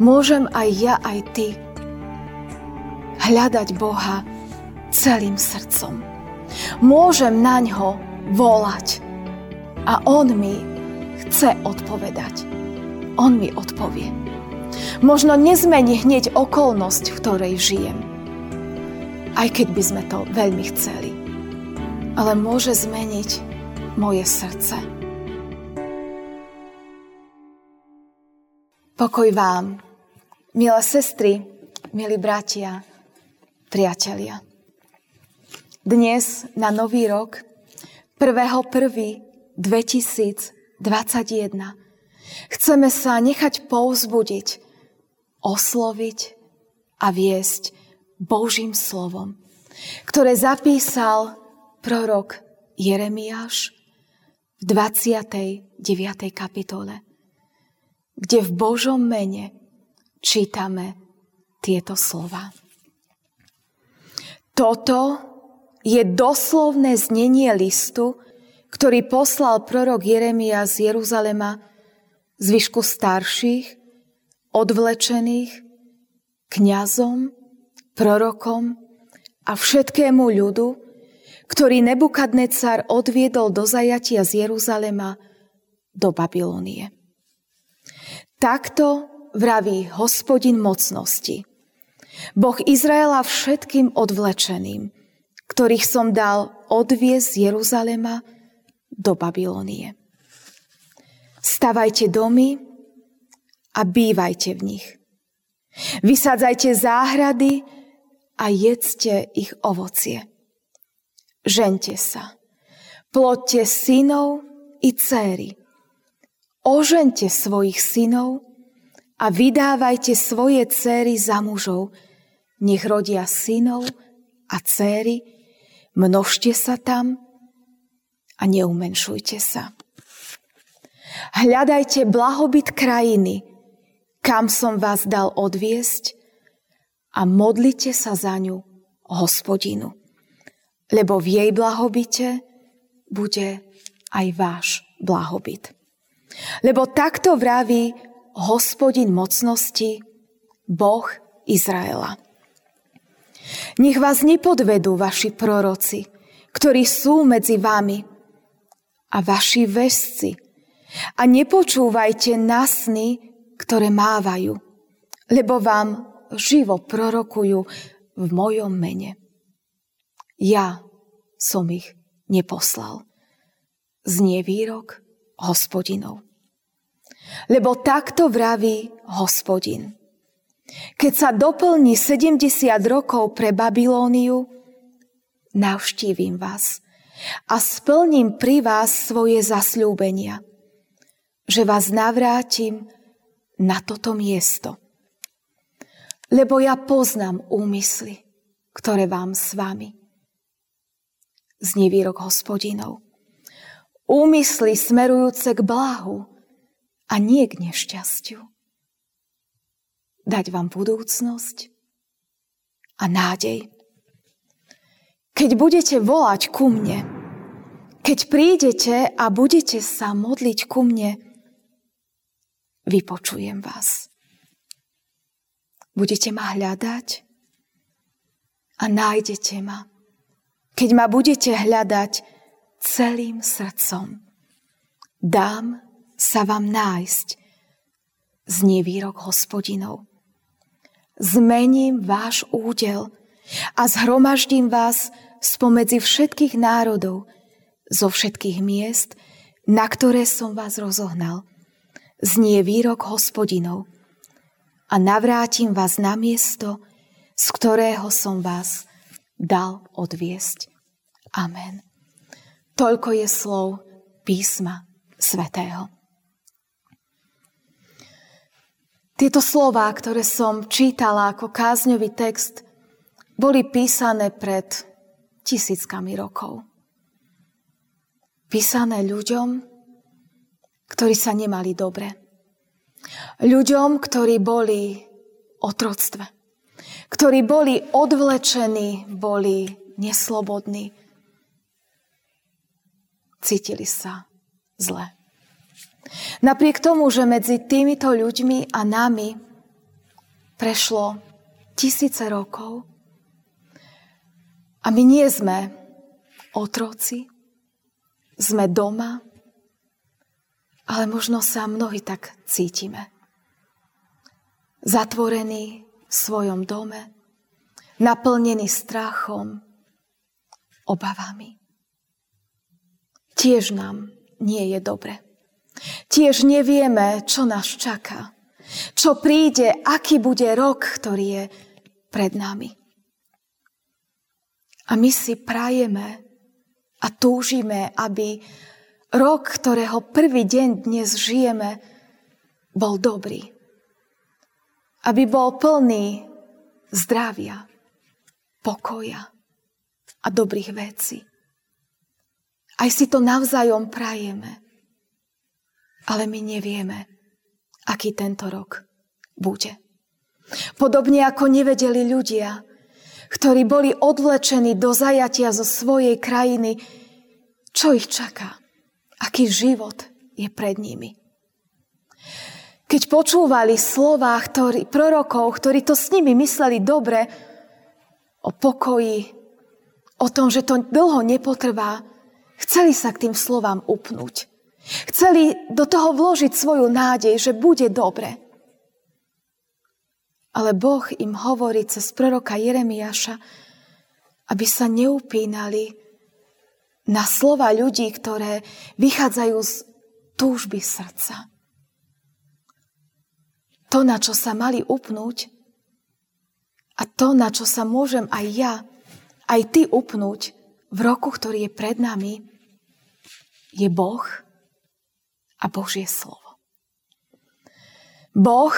[0.00, 1.54] môžem aj ja, aj ty
[3.20, 4.24] hľadať Boha
[4.90, 6.02] celým srdcom.
[6.82, 8.00] Môžem na ňo
[8.34, 8.98] volať
[9.86, 10.58] a On mi
[11.22, 12.48] chce odpovedať.
[13.20, 14.10] On mi odpovie.
[15.04, 17.98] Možno nezmení hneď okolnosť, v ktorej žijem.
[19.36, 21.12] Aj keď by sme to veľmi chceli.
[22.18, 23.30] Ale môže zmeniť
[24.00, 24.76] moje srdce.
[28.98, 29.80] Pokoj vám,
[30.54, 31.46] milé sestry,
[31.94, 32.82] milí bratia,
[33.70, 34.42] priatelia.
[35.86, 37.46] Dnes na Nový rok
[38.18, 39.62] 1.1.2021
[42.50, 44.58] chceme sa nechať povzbudiť,
[45.40, 46.18] osloviť
[46.98, 47.70] a viesť
[48.18, 49.38] Božím slovom,
[50.04, 51.38] ktoré zapísal
[51.80, 52.42] prorok
[52.74, 53.70] Jeremiáš
[54.60, 55.78] v 29.
[56.34, 57.00] kapitole,
[58.18, 59.59] kde v Božom mene
[60.20, 60.96] čítame
[61.60, 62.52] tieto slova.
[64.56, 65.00] Toto
[65.80, 68.20] je doslovné znenie listu,
[68.70, 71.58] ktorý poslal prorok Jeremia z Jeruzalema
[72.40, 73.76] zvyšku starších,
[74.52, 75.52] odvlečených,
[76.50, 77.32] kňazom,
[77.96, 78.76] prorokom
[79.44, 80.76] a všetkému ľudu,
[81.50, 85.18] ktorý Nebukadnecar odviedol do zajatia z Jeruzalema
[85.92, 86.94] do Babilónie.
[88.40, 91.44] Takto vraví hospodin mocnosti.
[92.36, 94.90] Boh Izraela všetkým odvlečeným–
[95.50, 98.22] ktorých som dal odviezť z Jeruzalema
[98.94, 99.98] do Babilónie.
[101.42, 102.54] Stavajte domy
[103.74, 104.86] a bývajte v nich.
[106.06, 107.66] Vysádzajte záhrady
[108.38, 110.30] a jedzte ich ovocie.
[111.42, 112.38] Žente sa.
[113.10, 114.46] Plodte synov
[114.86, 115.58] i céry.
[116.62, 118.44] Ožente svojich synov
[119.20, 121.92] a vydávajte svoje céry za mužov.
[122.64, 123.88] Nech rodia synov
[124.48, 125.40] a céry,
[126.00, 127.18] Množte sa tam
[128.38, 129.74] a neumenšujte sa.
[131.34, 133.42] Hľadajte blahobyt krajiny,
[134.22, 136.14] kam som vás dal odviesť
[137.18, 138.62] a modlite sa za ňu
[139.10, 139.90] hospodinu.
[140.94, 142.46] Lebo v jej blahobite
[143.10, 143.58] bude
[144.14, 144.68] aj váš
[145.02, 145.74] blahobyt.
[146.62, 147.90] Lebo takto vraví
[148.40, 150.00] hospodin mocnosti,
[150.64, 151.04] Boh
[151.44, 152.16] Izraela.
[153.76, 156.06] Nech vás nepodvedú vaši proroci,
[156.54, 158.00] ktorí sú medzi vami
[159.10, 160.30] a vaši vesci.
[161.18, 163.18] A nepočúvajte na sny,
[163.60, 164.58] ktoré mávajú,
[165.30, 167.60] lebo vám živo prorokujú
[168.18, 169.14] v mojom mene.
[170.40, 170.82] Ja
[171.38, 171.94] som ich
[172.26, 173.06] neposlal.
[174.02, 175.04] Znie výrok
[175.36, 176.29] hospodinov.
[177.48, 179.94] Lebo takto vraví hospodin.
[180.70, 182.46] Keď sa doplní 70
[182.86, 184.46] rokov pre Babilóniu,
[185.54, 186.78] navštívim vás
[187.50, 190.40] a splním pri vás svoje zasľúbenia,
[191.50, 192.86] že vás navrátim
[193.58, 194.78] na toto miesto.
[196.30, 198.22] Lebo ja poznám úmysly,
[198.70, 199.90] ktoré vám s vami.
[201.58, 203.02] Znie výrok hospodinov.
[204.06, 206.30] Úmysly smerujúce k blahu
[207.10, 208.46] a nie k nešťastiu
[210.30, 211.56] dať vám budúcnosť
[213.02, 213.66] a nádej.
[215.34, 217.02] Keď budete volať ku mne,
[218.06, 221.18] keď prídete a budete sa modliť ku mne,
[222.86, 224.06] vypočujem vás.
[225.96, 227.08] Budete ma hľadať
[228.80, 229.84] a nájdete ma.
[230.78, 232.24] Keď ma budete hľadať
[232.80, 234.16] celým srdcom,
[235.20, 235.89] dám
[236.20, 237.40] sa vám nájsť,
[238.44, 240.10] znie výrok hospodinov
[241.20, 243.12] zmením váš údel
[243.76, 245.12] a zhromaždím vás
[245.44, 247.28] spomedzi všetkých národov,
[247.92, 249.18] zo všetkých miest,
[249.68, 251.44] na ktoré som vás rozohnal.
[252.22, 253.90] Znie výrok hospodinov
[254.88, 256.80] a navrátim vás na miesto,
[257.36, 258.86] z ktorého som vás
[259.40, 260.68] dal odviesť.
[261.34, 261.82] Amen.
[262.76, 263.66] Toľko je slov
[264.22, 264.84] písma
[265.16, 265.99] svätého.
[269.20, 272.64] Tieto slova, ktoré som čítala ako kázňový text,
[273.36, 274.64] boli písané pred
[275.44, 276.64] tisíckami rokov.
[278.48, 279.60] Písané ľuďom,
[280.88, 282.08] ktorí sa nemali dobre.
[283.44, 284.96] Ľuďom, ktorí boli
[285.60, 286.24] otroctve.
[287.12, 289.68] Ktorí boli odvlečení, boli
[290.00, 290.96] neslobodní.
[293.44, 294.24] Cítili sa
[294.80, 295.19] zle.
[296.42, 299.36] Napriek tomu, že medzi týmito ľuďmi a nami
[300.58, 301.16] prešlo
[301.78, 302.84] tisíce rokov
[304.80, 305.70] a my nie sme
[306.56, 307.28] otroci,
[308.40, 309.20] sme doma,
[310.90, 313.12] ale možno sa mnohí tak cítime.
[314.80, 317.12] Zatvorení v svojom dome,
[318.00, 319.60] naplnení strachom,
[320.88, 321.60] obavami.
[323.36, 324.10] Tiež nám
[324.40, 325.29] nie je dobre.
[326.10, 328.34] Tiež nevieme, čo nás čaká.
[328.98, 331.44] Čo príde, aký bude rok, ktorý je
[332.10, 332.70] pred nami.
[334.90, 336.18] A my si prajeme
[336.98, 338.42] a túžime, aby
[339.14, 341.78] rok, ktorého prvý deň dnes žijeme,
[342.74, 343.46] bol dobrý.
[345.06, 346.26] Aby bol plný
[346.90, 347.70] zdravia,
[348.66, 349.30] pokoja
[350.20, 351.22] a dobrých vecí.
[352.82, 354.69] Aj si to navzájom prajeme.
[356.10, 357.06] Ale my nevieme,
[357.86, 358.82] aký tento rok
[359.38, 359.78] bude.
[360.74, 362.66] Podobne ako nevedeli ľudia,
[363.30, 366.82] ktorí boli odvlečení do zajatia zo svojej krajiny,
[367.70, 368.58] čo ich čaká,
[369.22, 370.02] aký život
[370.34, 371.14] je pred nimi.
[372.90, 377.22] Keď počúvali slova ktorý, prorokov, ktorí to s nimi mysleli dobre,
[378.42, 379.30] o pokoji,
[380.18, 382.02] o tom, že to dlho nepotrvá,
[382.58, 384.49] chceli sa k tým slovám upnúť.
[385.10, 388.36] Chceli do toho vložiť svoju nádej, že bude dobre.
[390.50, 393.38] Ale Boh im hovorí cez proroka Jeremiáša,
[394.50, 395.94] aby sa neupínali
[397.06, 398.66] na slova ľudí, ktoré
[398.98, 399.72] vychádzajú z
[400.34, 401.46] túžby srdca.
[403.90, 405.50] To, na čo sa mali upnúť
[406.98, 408.74] a to, na čo sa môžem aj ja,
[409.50, 410.54] aj ty upnúť
[410.90, 412.42] v roku, ktorý je pred nami,
[413.74, 414.22] je Boh
[415.60, 416.58] a Božie slovo.
[418.32, 418.74] Boh,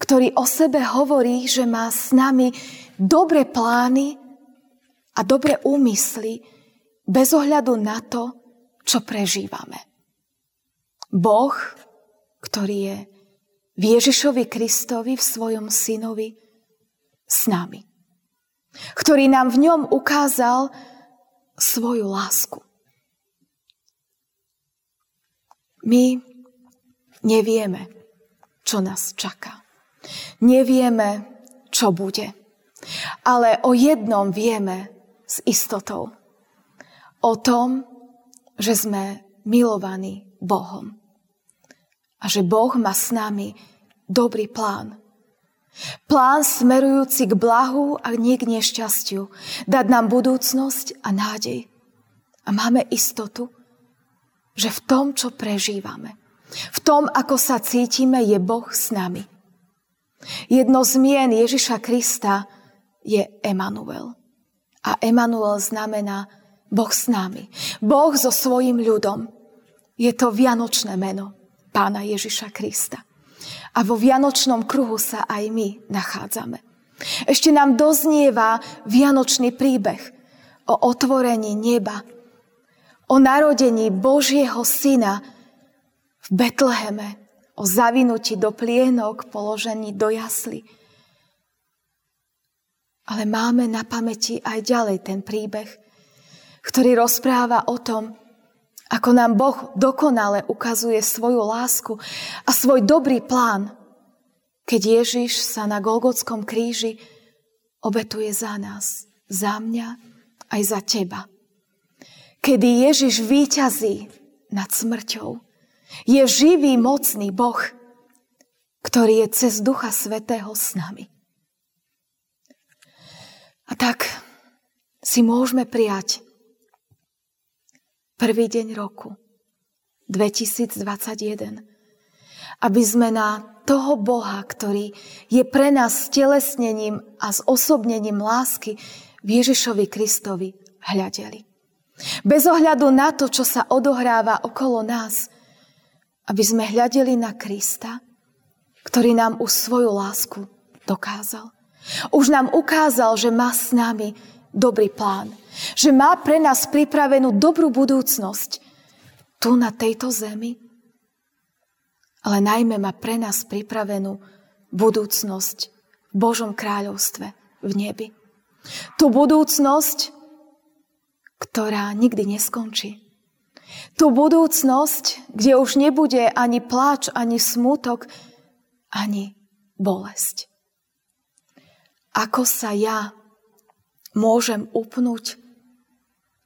[0.00, 2.50] ktorý o sebe hovorí, že má s nami
[2.96, 4.18] dobré plány
[5.14, 6.42] a dobré úmysly
[7.04, 8.32] bez ohľadu na to,
[8.82, 9.78] čo prežívame.
[11.12, 11.54] Boh,
[12.40, 12.98] ktorý je
[13.76, 16.34] v Ježišovi Kristovi, v svojom synovi,
[17.28, 17.84] s nami.
[18.96, 20.72] Ktorý nám v ňom ukázal
[21.56, 22.64] svoju lásku.
[25.82, 26.18] My
[27.26, 27.90] nevieme,
[28.62, 29.62] čo nás čaká.
[30.42, 31.26] Nevieme,
[31.70, 32.34] čo bude.
[33.22, 34.90] Ale o jednom vieme
[35.26, 36.10] s istotou.
[37.22, 37.86] O tom,
[38.58, 40.98] že sme milovaní Bohom.
[42.22, 43.54] A že Boh má s nami
[44.06, 44.98] dobrý plán.
[46.04, 49.32] Plán smerujúci k blahu a nie k nešťastiu.
[49.64, 51.66] Dať nám budúcnosť a nádej.
[52.44, 53.48] A máme istotu,
[54.52, 56.22] že v tom, čo prežívame,
[56.52, 59.24] v tom, ako sa cítime, je Boh s nami.
[60.46, 62.46] Jedno z mien Ježiša Krista
[63.02, 64.14] je Emanuel.
[64.84, 66.28] A Emanuel znamená
[66.70, 67.48] Boh s nami.
[67.82, 69.26] Boh so svojim ľudom.
[69.96, 71.34] Je to vianočné meno
[71.72, 73.02] pána Ježiša Krista.
[73.74, 76.60] A vo vianočnom kruhu sa aj my nachádzame.
[77.26, 79.98] Ešte nám doznieva vianočný príbeh
[80.70, 82.06] o otvorení neba
[83.12, 85.20] o narodení Božieho syna
[86.24, 87.20] v Betleheme,
[87.60, 90.64] o zavinutí do plienok, položení do jasly.
[93.04, 95.68] Ale máme na pamäti aj ďalej ten príbeh,
[96.64, 98.16] ktorý rozpráva o tom,
[98.88, 101.92] ako nám Boh dokonale ukazuje svoju lásku
[102.48, 103.76] a svoj dobrý plán,
[104.64, 106.96] keď Ježiš sa na Golgotskom kríži
[107.84, 110.00] obetuje za nás, za mňa
[110.48, 111.31] aj za teba
[112.42, 114.10] kedy Ježiš výťazí
[114.50, 115.38] nad smrťou.
[116.04, 117.58] Je živý, mocný Boh,
[118.82, 121.06] ktorý je cez Ducha Svetého s nami.
[123.70, 124.04] A tak
[125.00, 126.20] si môžeme prijať
[128.18, 129.16] prvý deň roku
[130.10, 131.62] 2021,
[132.60, 134.90] aby sme na toho Boha, ktorý
[135.30, 138.76] je pre nás stelesnením a zosobnením lásky
[139.22, 141.51] v Ježišovi Kristovi hľadeli.
[142.26, 145.30] Bez ohľadu na to, čo sa odohráva okolo nás,
[146.26, 148.02] aby sme hľadeli na Krista,
[148.82, 150.40] ktorý nám už svoju lásku
[150.86, 151.50] dokázal.
[152.14, 154.14] Už nám ukázal, že má s nami
[154.54, 155.34] dobrý plán.
[155.74, 158.50] Že má pre nás pripravenú dobrú budúcnosť
[159.42, 160.54] tu na tejto zemi,
[162.22, 164.22] ale najmä má pre nás pripravenú
[164.70, 165.58] budúcnosť
[166.14, 167.26] v Božom kráľovstve
[167.66, 168.14] v nebi.
[168.94, 170.14] Tu budúcnosť,
[171.42, 173.02] ktorá nikdy neskončí.
[173.98, 178.06] Tú budúcnosť, kde už nebude ani pláč, ani smutok,
[178.94, 179.34] ani
[179.74, 180.46] bolesť.
[182.14, 183.10] Ako sa ja
[184.14, 185.40] môžem upnúť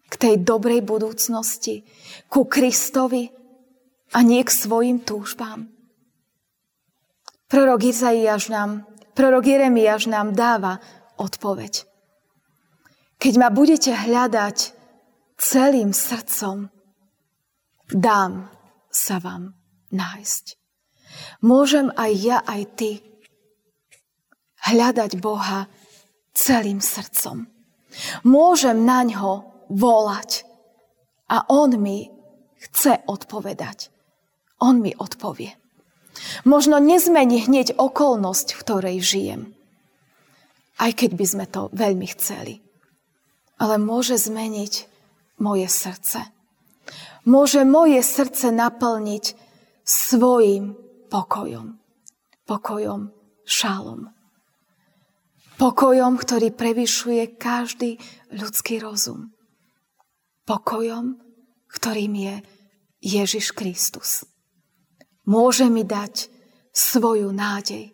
[0.07, 1.83] k tej dobrej budúcnosti,
[2.31, 3.35] ku Kristovi
[4.15, 5.67] a nie k svojim túžbám.
[7.51, 8.87] Prorok Izaiáš nám,
[9.19, 10.79] prorok Jeremiáš nám dáva
[11.19, 11.83] odpoveď.
[13.19, 14.76] Keď ma budete hľadať
[15.37, 16.69] celým srdcom,
[17.93, 18.49] dám
[18.91, 19.55] sa vám
[19.93, 20.45] nájsť.
[21.45, 22.91] Môžem aj ja, aj ty
[24.67, 25.71] hľadať Boha
[26.35, 27.47] celým srdcom.
[28.27, 30.45] Môžem na ňo volať
[31.33, 32.11] a on mi
[32.61, 33.89] chce odpovedať.
[34.61, 35.53] On mi odpovie.
[36.49, 39.43] Možno nezmení hneď okolnosť, v ktorej žijem.
[40.81, 42.65] Aj keď by sme to veľmi chceli.
[43.57, 44.96] Ale môže zmeniť
[45.41, 46.21] moje srdce.
[47.27, 49.35] Môže moje srdce naplniť
[49.83, 50.79] svojim
[51.11, 51.79] pokojom.
[52.47, 53.11] Pokojom
[53.43, 54.11] šálom.
[55.57, 57.99] Pokojom, ktorý prevyšuje každý
[58.31, 59.35] ľudský rozum.
[60.47, 61.19] Pokojom,
[61.73, 62.35] ktorým je
[63.03, 64.29] Ježiš Kristus
[65.27, 66.31] môže mi dať
[66.71, 67.93] svoju nádej.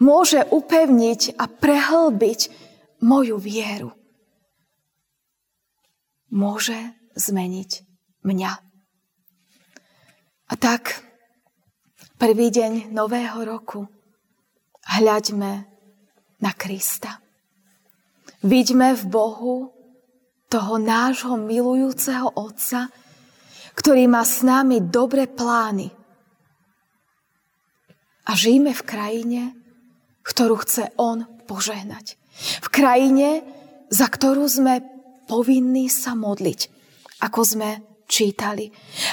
[0.00, 2.40] Môže upevniť a prehlbiť
[3.04, 3.92] moju vieru.
[6.34, 6.74] Môže
[7.14, 7.70] zmeniť
[8.26, 8.52] mňa.
[10.50, 10.98] A tak,
[12.18, 13.86] prvý deň nového roku,
[14.84, 15.52] hľaďme
[16.42, 17.22] na Krista.
[18.42, 19.56] Vidíme v Bohu
[20.50, 22.90] toho nášho milujúceho Otca,
[23.78, 25.88] ktorý má s nami dobré plány–
[28.24, 29.42] a žijeme v krajine,
[30.24, 32.16] ktorú chce On požehnať.
[32.64, 33.44] V krajine,
[33.92, 34.80] za ktorú sme
[35.24, 36.60] povinní sa modliť,
[37.24, 37.70] ako sme
[38.06, 38.70] čítali.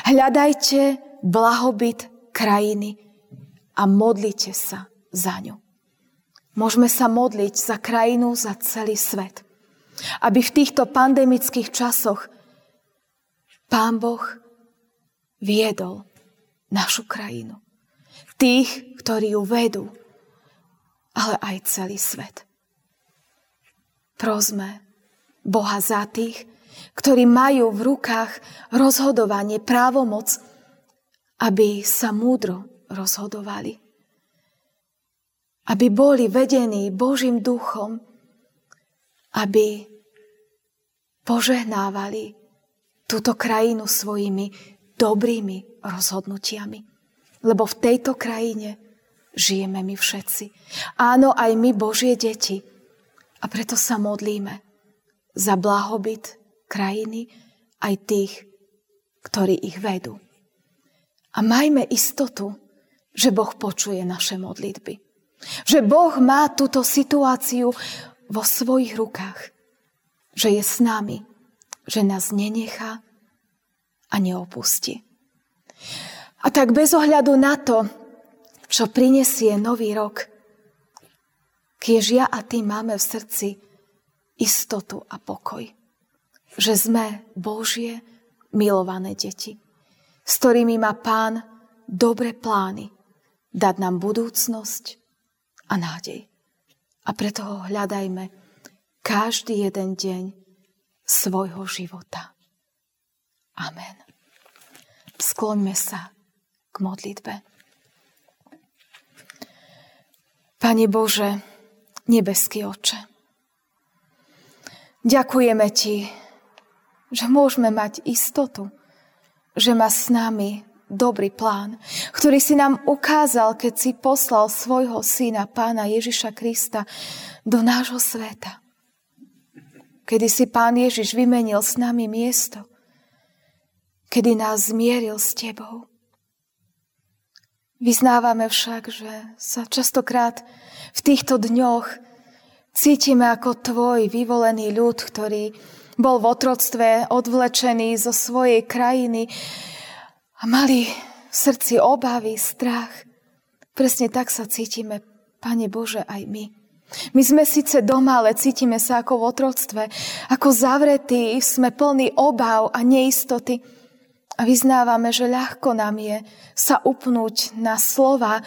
[0.07, 2.99] Hľadajte blahobyt krajiny
[3.79, 5.55] a modlite sa za ňu.
[6.59, 9.47] Môžeme sa modliť za krajinu, za celý svet.
[10.19, 12.27] Aby v týchto pandemických časoch
[13.71, 14.19] Pán Boh
[15.39, 16.03] viedol
[16.67, 17.61] našu krajinu
[18.41, 19.85] tých, ktorí ju vedú,
[21.13, 22.49] ale aj celý svet.
[24.17, 24.81] Prosme
[25.41, 26.45] Boha za tých,
[26.93, 28.31] ktorí majú v rukách
[28.73, 30.37] rozhodovanie, právomoc,
[31.41, 33.77] aby sa múdro rozhodovali.
[35.69, 38.01] Aby boli vedení Božím duchom,
[39.37, 39.85] aby
[41.25, 42.35] požehnávali
[43.05, 44.51] túto krajinu svojimi
[44.97, 46.79] dobrými rozhodnutiami.
[47.41, 48.77] Lebo v tejto krajine
[49.33, 50.45] žijeme my všetci.
[51.01, 52.61] Áno, aj my, Božie deti.
[53.41, 54.70] A preto sa modlíme
[55.35, 57.27] za blahobyt krajiny
[57.83, 58.33] aj tých,
[59.25, 60.19] ktorí ich vedú.
[61.35, 62.55] A majme istotu,
[63.15, 64.99] že Boh počuje naše modlitby.
[65.67, 67.71] Že Boh má túto situáciu
[68.31, 69.51] vo svojich rukách.
[70.35, 71.23] Že je s nami.
[71.87, 73.03] Že nás nenechá
[74.11, 75.03] a neopustí.
[76.43, 77.87] A tak bez ohľadu na to,
[78.71, 80.27] čo prinesie nový rok,
[81.81, 83.47] kiež ja a ty máme v srdci
[84.41, 85.63] istotu a pokoj.
[86.57, 87.05] Že sme
[87.37, 88.01] Božie
[88.57, 89.55] milované deti,
[90.25, 91.39] s ktorými má Pán
[91.85, 92.89] dobre plány
[93.53, 94.83] dať nám budúcnosť
[95.71, 96.27] a nádej.
[97.07, 98.29] A preto ho hľadajme
[99.05, 100.23] každý jeden deň
[101.05, 102.31] svojho života.
[103.59, 103.97] Amen.
[105.21, 106.09] Skloňme sa
[106.71, 107.33] k modlitbe.
[110.61, 111.41] Pane Bože,
[112.07, 113.10] nebeský oče,
[115.05, 116.09] ďakujeme Ti,
[117.11, 118.71] že môžeme mať istotu,
[119.57, 121.79] že má s nami dobrý plán,
[122.11, 126.83] ktorý si nám ukázal, keď si poslal svojho syna, pána Ježiša Krista,
[127.47, 128.59] do nášho sveta.
[130.03, 132.67] Kedy si pán Ježiš vymenil s nami miesto,
[134.11, 135.87] kedy nás zmieril s Tebou.
[137.81, 140.43] Vyznávame však, že sa častokrát
[140.93, 142.10] v týchto dňoch
[142.75, 145.51] cítime ako tvoj vyvolený ľud, ktorý
[145.99, 149.29] bol v otroctve odvlečený zo svojej krajiny
[150.41, 150.89] a mali
[151.31, 152.91] v srdci obavy, strach.
[153.71, 154.99] Presne tak sa cítime,
[155.41, 156.43] Pane Bože, aj my.
[157.15, 159.83] My sme síce doma, ale cítime sa ako v otroctve,
[160.27, 163.63] ako zavretí, sme plní obav a neistoty.
[164.35, 166.19] A vyznávame, že ľahko nám je
[166.51, 168.43] sa upnúť na slova,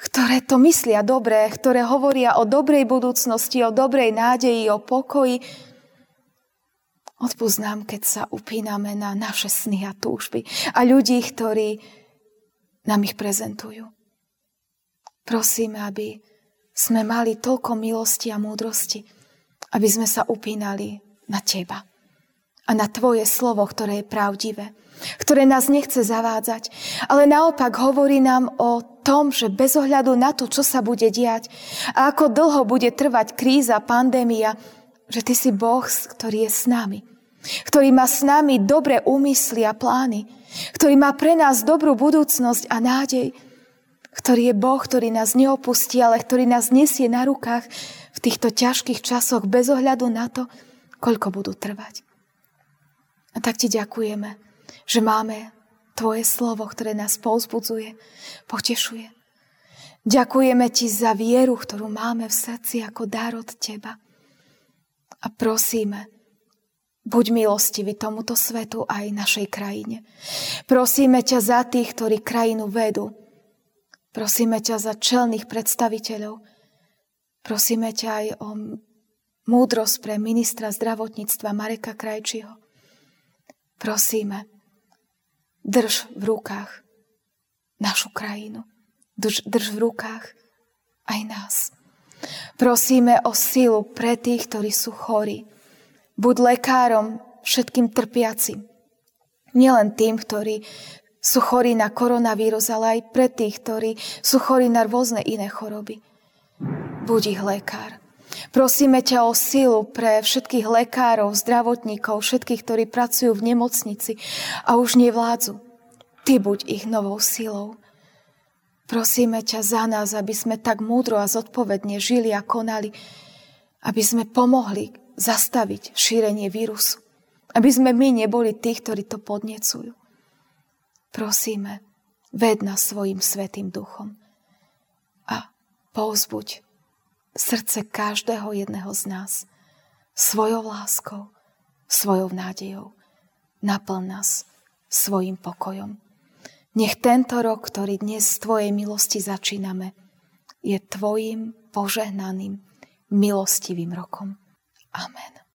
[0.00, 5.44] ktoré to myslia dobre, ktoré hovoria o dobrej budúcnosti, o dobrej nádeji, o pokoji.
[7.20, 10.40] Odpúsť keď sa upíname na naše sny a túžby
[10.72, 11.76] a ľudí, ktorí
[12.88, 13.92] nám ich prezentujú.
[15.28, 16.16] Prosíme, aby
[16.72, 19.04] sme mali toľko milosti a múdrosti,
[19.76, 20.96] aby sme sa upínali
[21.28, 21.84] na Teba
[22.64, 24.72] a na Tvoje slovo, ktoré je pravdivé,
[25.20, 26.72] ktoré nás nechce zavádzať,
[27.12, 28.80] ale naopak hovorí nám o
[29.10, 31.50] tom, že bez ohľadu na to, čo sa bude diať
[31.98, 34.54] a ako dlho bude trvať kríza, pandémia,
[35.10, 37.02] že Ty si Boh, ktorý je s nami,
[37.66, 40.30] ktorý má s nami dobré úmysly a plány,
[40.78, 43.34] ktorý má pre nás dobrú budúcnosť a nádej,
[44.14, 47.66] ktorý je Boh, ktorý nás neopustí, ale ktorý nás nesie na rukách
[48.14, 50.46] v týchto ťažkých časoch bez ohľadu na to,
[51.02, 52.06] koľko budú trvať.
[53.34, 54.38] A tak ti ďakujeme,
[54.86, 55.59] že máme
[56.00, 57.92] Tvoje slovo, ktoré nás povzbudzuje,
[58.48, 59.12] potešuje.
[60.08, 64.00] Ďakujeme Ti za vieru, ktorú máme v srdci ako dar od Teba.
[65.20, 66.08] A prosíme,
[67.04, 70.00] buď milostivý tomuto svetu aj našej krajine.
[70.64, 73.12] Prosíme ťa za tých, ktorí krajinu vedú,
[74.10, 76.42] Prosíme ťa za čelných predstaviteľov.
[77.46, 78.48] Prosíme ťa aj o
[79.46, 82.58] múdrosť pre ministra zdravotníctva Mareka Krajčího.
[83.78, 84.50] Prosíme,
[85.64, 86.70] drž v rukách
[87.80, 88.64] našu krajinu.
[89.16, 90.24] Drž, drž v rukách
[91.08, 91.54] aj nás.
[92.60, 95.48] Prosíme o silu pre tých, ktorí sú chorí.
[96.20, 98.68] Buď lekárom všetkým trpiacim.
[99.56, 100.62] Nielen tým, ktorí
[101.20, 106.00] sú chorí na koronavírus, ale aj pre tých, ktorí sú chorí na rôzne iné choroby.
[107.08, 108.00] Buď ich lekár.
[108.48, 114.16] Prosíme ťa o silu pre všetkých lekárov, zdravotníkov, všetkých, ktorí pracujú v nemocnici
[114.64, 115.60] a už nevládzu.
[116.24, 117.76] Ty buď ich novou silou.
[118.88, 122.90] Prosíme ťa za nás, aby sme tak múdro a zodpovedne žili a konali,
[123.86, 126.98] aby sme pomohli zastaviť šírenie vírusu.
[127.54, 129.94] Aby sme my neboli tí, ktorí to podnecujú.
[131.10, 131.82] Prosíme,
[132.30, 134.14] ved nás svojim svetým duchom
[135.26, 135.50] a
[135.90, 136.62] povzbuď
[137.36, 139.32] srdce každého jedného z nás
[140.14, 141.32] svojou láskou,
[141.88, 142.92] svojou nádejou.
[143.62, 144.44] Naplň nás
[144.88, 145.96] svojim pokojom.
[146.74, 149.92] Nech tento rok, ktorý dnes z Tvojej milosti začíname,
[150.62, 152.62] je Tvojim požehnaným,
[153.10, 154.38] milostivým rokom.
[154.94, 155.39] Amen.